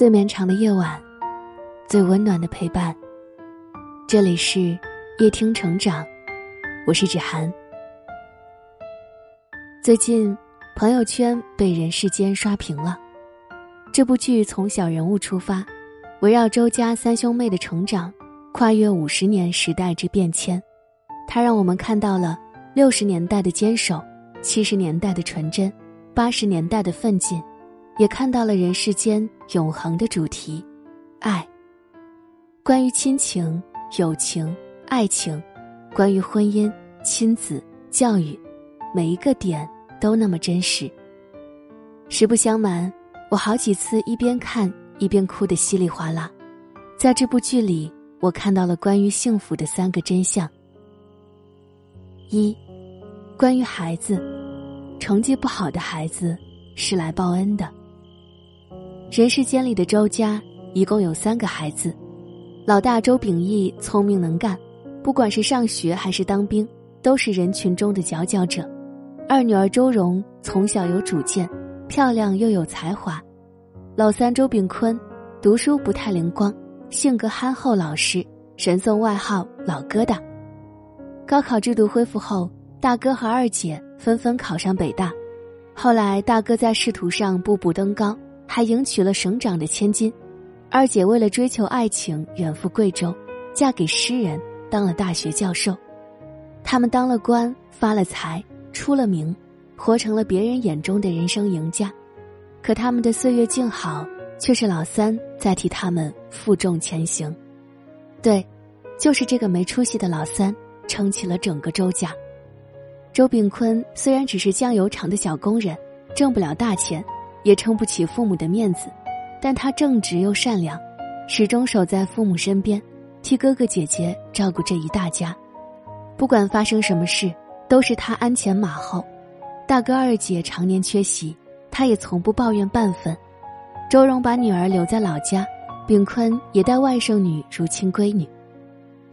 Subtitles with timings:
[0.00, 0.98] 最绵长的夜晚，
[1.86, 2.96] 最温暖的陪伴。
[4.08, 4.78] 这里是
[5.18, 6.02] 夜听成长，
[6.86, 7.52] 我是芷涵。
[9.84, 10.34] 最近
[10.74, 12.98] 朋友圈被人世间刷屏了。
[13.92, 15.62] 这部剧从小人物出发，
[16.20, 18.10] 围绕周家三兄妹的成长，
[18.54, 20.62] 跨越五十年时代之变迁。
[21.28, 22.38] 它让我们看到了
[22.72, 24.02] 六十年代的坚守，
[24.40, 25.70] 七十年代的纯真，
[26.14, 27.38] 八十年代的奋进。
[27.98, 30.64] 也看到了人世间永恒的主题，
[31.18, 31.44] 爱。
[32.62, 33.60] 关于亲情、
[33.98, 34.54] 友情、
[34.86, 35.42] 爱情，
[35.92, 38.38] 关于婚姻、亲子、教育，
[38.94, 39.68] 每一个点
[40.00, 40.88] 都那么真实。
[42.08, 42.92] 实不相瞒，
[43.28, 46.30] 我好几次一边看一边哭得稀里哗啦。
[46.96, 50.48] 在这部剧里，我看到了关于幸福的三个真相：
[52.28, 52.56] 一，
[53.36, 54.22] 关于孩子，
[55.00, 56.38] 成绩不好的孩子
[56.76, 57.68] 是来报恩的。
[59.10, 60.40] 人世间里的周家
[60.72, 61.92] 一共有三个孩子，
[62.64, 64.56] 老大周秉义聪明能干，
[65.02, 66.66] 不管是上学还是当兵，
[67.02, 68.62] 都是人群中的佼佼者。
[69.28, 71.48] 二女儿周蓉从小有主见，
[71.88, 73.20] 漂亮又有才华。
[73.96, 74.98] 老三周秉坤
[75.42, 76.54] 读书不太灵光，
[76.88, 78.24] 性格憨厚老实，
[78.56, 80.16] 人送外号“老疙瘩”。
[81.26, 82.48] 高考制度恢复后，
[82.80, 85.12] 大哥和二姐纷纷考上北大，
[85.74, 88.16] 后来大哥在仕途上步步登高。
[88.52, 90.12] 还迎娶了省长的千金，
[90.72, 93.14] 二姐为了追求爱情远赴贵州，
[93.54, 95.76] 嫁给诗人当了大学教授。
[96.64, 98.42] 他们当了官，发了财，
[98.72, 99.32] 出了名，
[99.76, 101.92] 活成了别人眼中的人生赢家。
[102.60, 104.04] 可他们的岁月静好，
[104.36, 107.32] 却是老三在替他们负重前行。
[108.20, 108.44] 对，
[108.98, 110.52] 就是这个没出息的老三
[110.88, 112.12] 撑起了整个周家。
[113.12, 115.78] 周炳坤虽然只是酱油厂的小工人，
[116.16, 117.04] 挣不了大钱。
[117.42, 118.90] 也撑不起父母的面子，
[119.40, 120.78] 但他正直又善良，
[121.26, 122.80] 始终守在父母身边，
[123.22, 125.36] 替哥哥姐姐照顾这一大家。
[126.16, 127.32] 不管发生什么事，
[127.68, 129.04] 都是他鞍前马后。
[129.66, 131.36] 大哥二姐常年缺席，
[131.70, 133.16] 他也从不抱怨半分。
[133.88, 135.46] 周荣把女儿留在老家，
[135.86, 138.28] 炳坤也待外甥女如亲闺女。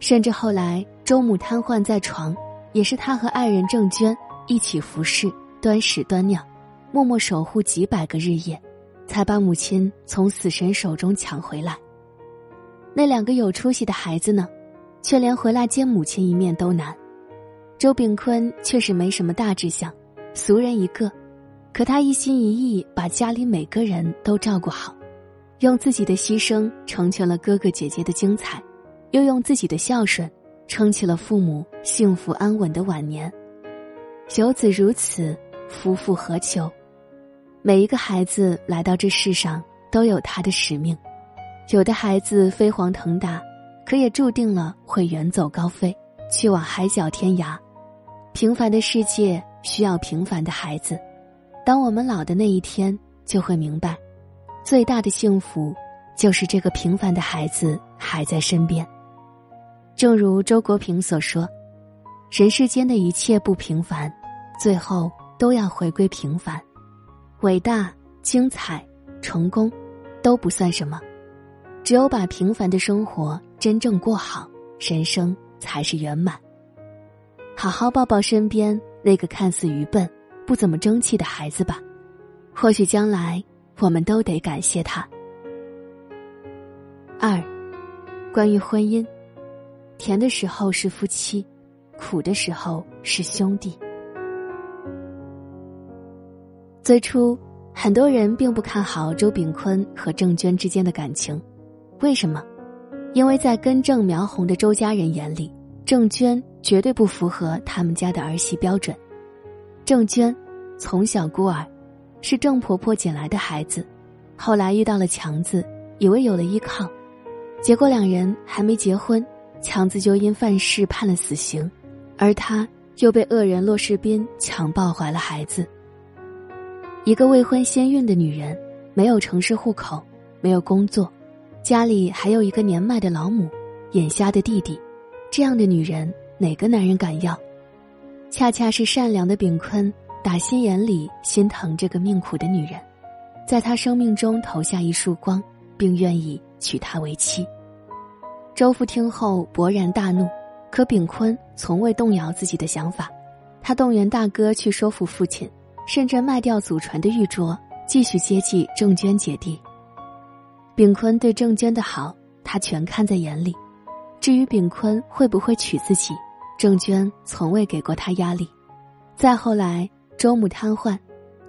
[0.00, 2.36] 甚至后来周母瘫痪在床，
[2.72, 6.40] 也是他和爱人郑娟一起服侍、端屎端尿。
[6.90, 8.60] 默默守护几百个日夜，
[9.06, 11.76] 才把母亲从死神手中抢回来。
[12.94, 14.48] 那两个有出息的孩子呢，
[15.02, 16.96] 却连回来见母亲一面都难。
[17.76, 19.92] 周炳坤确实没什么大志向，
[20.34, 21.12] 俗人一个，
[21.72, 24.96] 可他一心一意把家里每个人都照顾好，
[25.60, 28.60] 用自己的牺牲成全了哥哥姐姐的精彩，
[29.12, 30.28] 又用自己的孝顺
[30.66, 33.32] 撑起了父母幸福安稳的晚年。
[34.36, 35.38] 有子如此，
[35.68, 36.68] 夫复何求？
[37.62, 40.96] 每一个孩子来到这世上都有他的使命，
[41.70, 43.42] 有的孩子飞黄腾达，
[43.84, 45.94] 可也注定了会远走高飞，
[46.30, 47.56] 去往海角天涯。
[48.32, 50.98] 平凡的世界需要平凡的孩子。
[51.66, 53.96] 当我们老的那一天，就会明白，
[54.64, 55.74] 最大的幸福
[56.16, 58.86] 就是这个平凡的孩子还在身边。
[59.96, 61.48] 正如周国平所说
[62.30, 64.10] ：“人世间的一切不平凡，
[64.60, 66.58] 最后都要回归平凡。”
[67.42, 68.84] 伟大、精彩、
[69.22, 69.70] 成功，
[70.20, 71.00] 都不算什么，
[71.84, 74.48] 只有把平凡的生活真正过好，
[74.80, 76.34] 人生才是圆满。
[77.56, 80.08] 好好抱抱身边那个看似愚笨、
[80.46, 81.80] 不怎么争气的孩子吧，
[82.52, 83.42] 或许将来
[83.78, 85.08] 我们都得感谢他。
[87.20, 87.40] 二，
[88.32, 89.06] 关于婚姻，
[89.96, 91.46] 甜的时候是夫妻，
[91.96, 93.78] 苦的时候是兄弟。
[96.88, 97.38] 最初，
[97.74, 101.38] 很多人并不看好周炳坤和郑娟之间的感情，
[102.00, 102.42] 为什么？
[103.12, 105.52] 因为在根正苗红的周家人眼里，
[105.84, 108.96] 郑娟绝对不符合他们家的儿媳标准。
[109.84, 110.34] 郑娟
[110.78, 111.62] 从小孤儿，
[112.22, 113.86] 是郑婆婆捡来的孩子，
[114.34, 115.62] 后来遇到了强子，
[115.98, 116.90] 以为有了依靠，
[117.60, 119.22] 结果两人还没结婚，
[119.60, 121.70] 强子就因犯事判了死刑，
[122.16, 122.66] 而她
[123.00, 125.66] 又被恶人骆世斌强暴怀了孩子。
[127.08, 128.54] 一个未婚先孕的女人，
[128.92, 129.98] 没有城市户口，
[130.42, 131.10] 没有工作，
[131.62, 133.48] 家里还有一个年迈的老母，
[133.92, 134.78] 眼瞎的弟弟，
[135.30, 137.34] 这样的女人哪个男人敢要？
[138.28, 139.90] 恰恰是善良的炳坤
[140.22, 142.78] 打心眼里心疼这个命苦的女人，
[143.46, 145.42] 在她生命中投下一束光，
[145.78, 147.46] 并愿意娶她为妻。
[148.54, 150.28] 周父听后勃然大怒，
[150.70, 153.10] 可炳坤从未动摇自己的想法，
[153.62, 155.50] 他动员大哥去说服父亲。
[155.88, 157.56] 甚至卖掉祖传的玉镯，
[157.86, 159.58] 继续接济郑娟姐弟。
[160.76, 162.14] 炳坤对郑娟的好，
[162.44, 163.56] 他全看在眼里。
[164.20, 166.12] 至于炳坤会不会娶自己，
[166.58, 168.46] 郑娟从未给过他压力。
[169.16, 169.88] 再后来，
[170.18, 170.96] 周母瘫痪，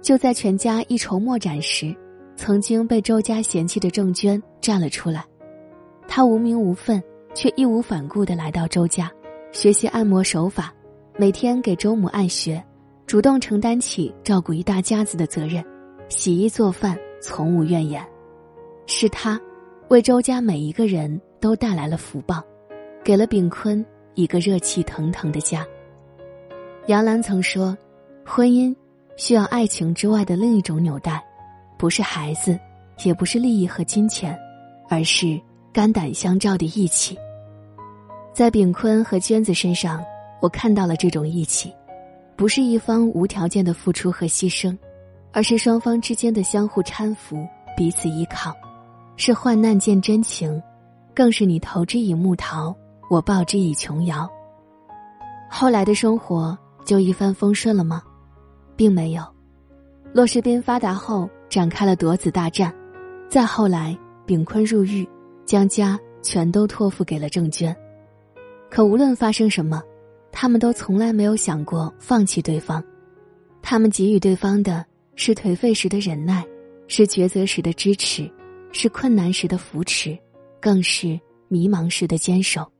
[0.00, 1.94] 就在全家一筹莫展时，
[2.34, 5.22] 曾经被周家嫌弃的郑娟站了出来。
[6.08, 7.02] 她无名无份，
[7.34, 9.12] 却义无反顾地来到周家，
[9.52, 10.72] 学习按摩手法，
[11.18, 12.64] 每天给周母按穴，
[13.10, 15.64] 主动承担起照顾一大家子的责任，
[16.08, 18.00] 洗衣做饭从无怨言。
[18.86, 19.36] 是他，
[19.88, 22.40] 为周家每一个人都带来了福报，
[23.02, 23.84] 给了炳坤
[24.14, 25.66] 一个热气腾腾的家。
[26.86, 27.76] 杨澜曾说
[28.24, 28.72] ：“婚姻
[29.16, 31.20] 需要爱情之外的另一种纽带，
[31.76, 32.56] 不是孩子，
[33.04, 34.38] 也不是利益和金钱，
[34.88, 35.36] 而是
[35.72, 37.18] 肝胆相照的义气。”
[38.32, 40.00] 在炳坤和娟子身上，
[40.40, 41.74] 我看到了这种义气，
[42.40, 44.74] 不是一方无条件的付出和牺牲，
[45.30, 47.46] 而是双方之间的相互搀扶、
[47.76, 48.56] 彼此依靠，
[49.16, 50.58] 是患难见真情，
[51.14, 52.74] 更是你投之以木桃，
[53.10, 54.26] 我报之以琼瑶。
[55.50, 56.58] 后来的生活。
[56.82, 58.02] 就一帆风顺了吗？
[58.74, 59.22] 并没有。
[60.14, 62.74] 骆士斌发达后展开了夺子大战，
[63.28, 65.06] 再后来炳坤入狱，
[65.44, 67.76] 将家全都托付给了郑娟。
[68.70, 69.82] 可无论发生什么，
[70.32, 72.82] 他们都从来没有想过放弃对方。
[73.62, 74.84] 他们给予对方的
[75.16, 76.46] 是颓废时的忍耐，
[76.88, 78.30] 是抉择时的支持，
[78.72, 80.18] 是困难时的扶持，
[80.60, 81.18] 更是
[81.48, 82.70] 迷茫时的坚守。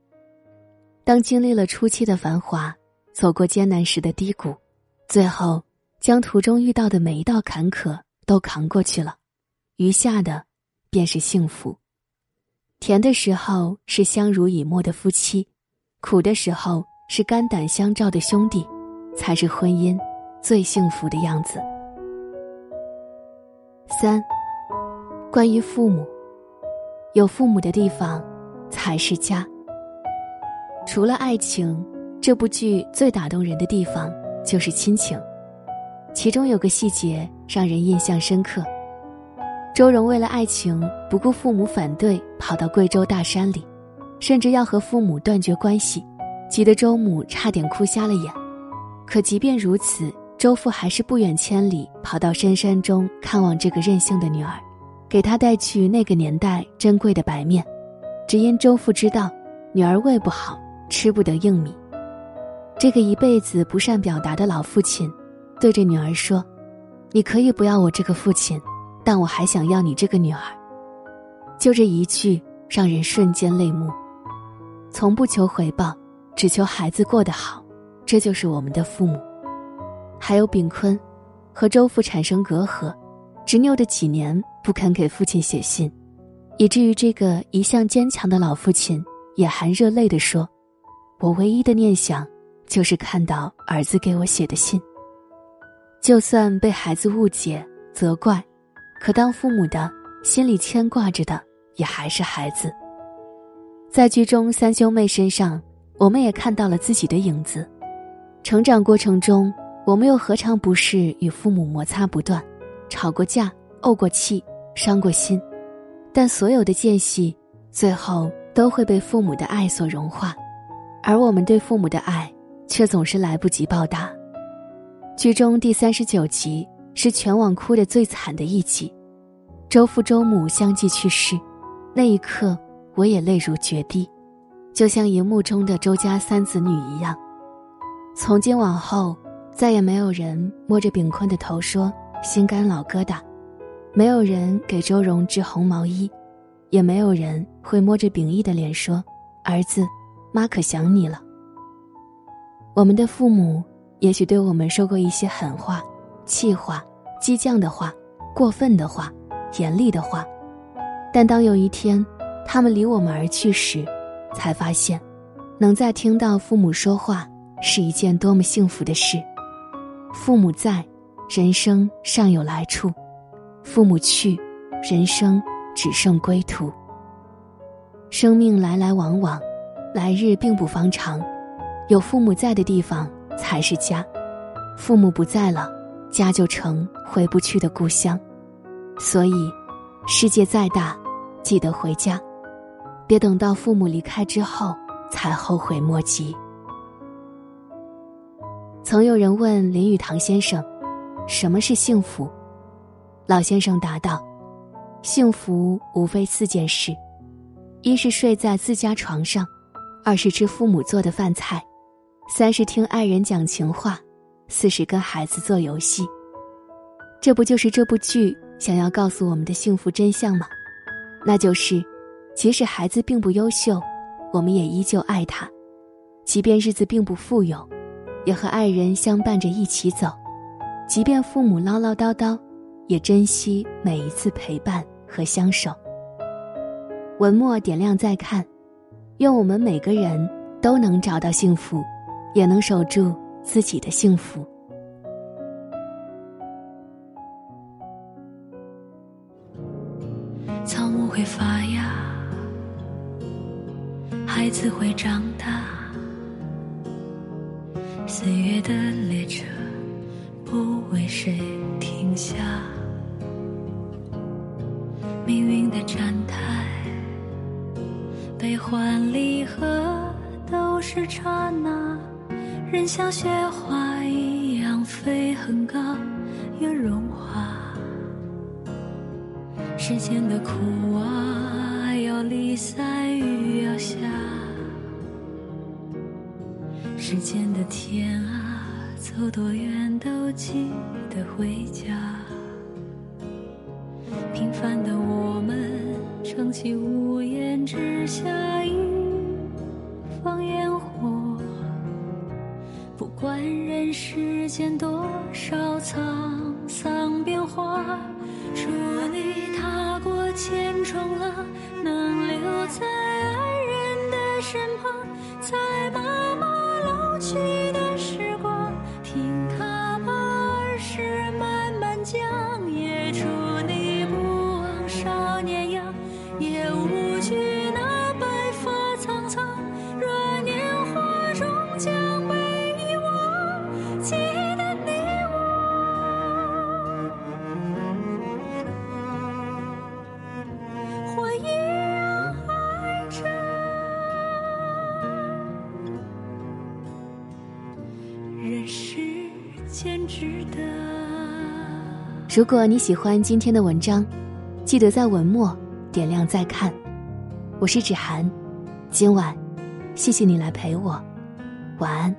[1.03, 2.75] 当经历了初期的繁华。
[3.13, 4.55] 走过艰难时的低谷，
[5.09, 5.61] 最后
[5.99, 9.17] 将途中遇到的每一道坎坷都扛过去了，
[9.75, 10.45] 余下的
[10.89, 11.77] 便是幸福。
[12.79, 15.45] 甜的时候是相濡以沫的夫妻，
[15.99, 18.65] 苦的时候是肝胆相照的兄弟，
[19.17, 19.99] 才是婚姻
[20.41, 21.61] 最幸福的样子。
[23.99, 24.23] 三，
[25.29, 26.07] 关于父母，
[27.13, 28.23] 有父母的地方
[28.69, 29.45] 才是家。
[30.87, 31.85] 除了爱情。
[32.21, 34.13] 这部剧最打动人的地方
[34.45, 35.19] 就是亲情，
[36.13, 38.63] 其中有个细节让人印象深刻。
[39.73, 40.79] 周蓉为了爱情
[41.09, 43.65] 不顾父母反对，跑到贵州大山里，
[44.19, 46.05] 甚至要和父母断绝关系，
[46.51, 48.31] 急得周母差点哭瞎了眼。
[49.07, 54.59] 可即便如此，周父还是不远千里跑到深山中看望这个任性的女儿，
[55.09, 57.65] 给她带去那个年代珍贵的白面，
[58.27, 59.31] 只因周父知道
[59.73, 60.59] 女儿胃不好，
[60.89, 61.73] 吃不得硬米。
[62.77, 65.09] 这个一辈子不善表达的老父亲，
[65.59, 66.43] 对着女儿说
[67.11, 68.59] ：“你可以不要我这个父亲，
[69.03, 70.39] 但我还想要你这个女儿。”
[71.59, 73.91] 就这一句，让人瞬间泪目。
[74.89, 75.95] 从不求回报，
[76.35, 77.63] 只求孩子过得好，
[78.05, 79.19] 这就是我们的父母。
[80.19, 80.99] 还有炳坤，
[81.53, 82.93] 和周父产生隔阂，
[83.45, 85.91] 执拗的几年不肯给父亲写信，
[86.57, 89.03] 以至于这个一向坚强的老父亲
[89.35, 90.47] 也含热泪地说
[91.19, 92.27] ：“我唯一的念想。”
[92.67, 94.81] 就是看到儿子给我写的信，
[96.01, 97.61] 就算被孩子误解
[97.93, 98.41] 责怪，
[99.01, 99.91] 可当父母的
[100.23, 101.41] 心里牵挂着的
[101.75, 102.71] 也还是孩子。
[103.89, 105.61] 在剧中三兄妹身上，
[106.01, 107.63] 我们也看到了自己的影子。
[108.41, 109.53] 成长过程中，
[109.85, 112.43] 我们又何尝不是与父母摩擦不断，
[112.89, 113.51] 吵过架、
[113.83, 114.43] 怄过气、
[114.73, 115.39] 伤过心？
[116.11, 117.37] 但所有的间隙，
[117.69, 120.35] 最后都会被父母的爱所融化，
[121.03, 122.27] 而我们对父母的爱。
[122.67, 124.09] 却总是来不及报答。
[125.17, 126.65] 剧中第三十九集
[126.95, 128.89] 是全网哭得最惨的一集，
[129.67, 131.37] 周父周母相继去世，
[131.93, 132.57] 那一刻
[132.95, 134.09] 我也泪如决堤，
[134.73, 137.15] 就像荧幕中的周家三子女一样。
[138.15, 139.15] 从今往后，
[139.53, 143.19] 再也没有人摸着炳坤的头说心肝老疙瘩，
[143.93, 146.09] 没有人给周蓉织红毛衣，
[146.69, 149.03] 也没有人会摸着秉义的脸说
[149.43, 149.85] 儿子，
[150.31, 151.21] 妈可想你了。
[152.73, 153.63] 我们的父母
[153.99, 155.81] 也许对我们说过一些狠话、
[156.25, 156.83] 气话、
[157.19, 157.93] 激将的话、
[158.33, 159.11] 过分的话、
[159.57, 160.25] 严厉的话，
[161.13, 162.05] 但当有一天
[162.45, 163.85] 他们离我们而去时，
[164.33, 164.99] 才发现，
[165.59, 167.27] 能再听到父母说话
[167.61, 169.21] 是一件多么幸福的事。
[170.13, 170.85] 父母在，
[171.29, 172.89] 人生尚有来处；
[173.63, 174.39] 父母去，
[174.89, 175.41] 人生
[175.75, 176.71] 只剩归途。
[178.09, 179.39] 生命来来往往，
[179.93, 181.21] 来日并不方长。
[181.87, 184.05] 有父母在的地方才是家，
[184.77, 185.69] 父母不在了，
[186.09, 188.19] 家就成回不去的故乡。
[188.99, 189.31] 所以，
[190.07, 190.97] 世界再大，
[191.41, 192.19] 记得回家，
[193.11, 194.73] 别等到父母离开之后
[195.11, 196.33] 才后悔莫及。
[198.85, 200.63] 曾有人问林语堂先生
[201.27, 202.31] ：“什么是幸福？”
[203.27, 204.25] 老先生答道
[205.03, 206.93] ：“幸福无非四件事：
[207.81, 209.45] 一是睡在自家床上，
[210.05, 211.61] 二是吃父母做的饭菜，
[212.33, 213.99] 三是听爱人讲情话，
[214.47, 216.07] 四是跟孩子做游戏。
[217.19, 220.45] 这不就是这部剧想要告诉我们的幸福真相吗？
[221.25, 221.83] 那就是，
[222.41, 223.79] 即使孩子并不优秀，
[224.33, 225.45] 我们也依旧爱他；
[226.25, 227.69] 即便日子并不富有，
[228.25, 230.07] 也和爱人相伴着一起走；
[230.87, 232.35] 即便父母唠唠叨叨，
[232.87, 234.83] 也珍惜每一次陪伴。
[235.07, 235.71] 和相守。
[237.19, 238.43] 文末点亮再看，
[239.19, 240.27] 愿我们每个人
[240.59, 241.83] 都能找到幸福，
[242.33, 244.43] 也能守住自己的幸福。
[254.43, 255.61] 孩子会长大，
[258.07, 258.73] 岁月的
[259.07, 259.45] 列车
[260.43, 261.39] 不为谁
[261.79, 262.33] 停下。
[265.27, 266.65] 命运的站台，
[268.39, 270.11] 悲欢离合
[270.51, 271.95] 都是刹那。
[272.71, 275.77] 人像雪花一样飞很高，
[276.59, 277.47] 又融化。
[279.77, 281.70] 世间的苦啊，
[282.23, 283.97] 离散雨要下。
[286.97, 288.63] 世间的天啊，
[288.97, 290.71] 走多远都记
[291.09, 292.15] 得回家。
[294.33, 295.81] 平凡的我们，
[296.23, 298.75] 撑起屋檐之下一
[300.23, 301.37] 方烟火。
[302.97, 305.99] 不管人世间多少沧
[306.67, 307.99] 桑变化，
[350.21, 350.59] 值得
[352.29, 354.05] 如果你喜欢今天的文章，
[354.63, 355.57] 记得在文末
[355.91, 356.71] 点亮再看。
[357.59, 358.29] 我是芷涵，
[358.91, 359.35] 今晚
[359.95, 361.01] 谢谢你来陪我，
[361.79, 362.15] 晚安。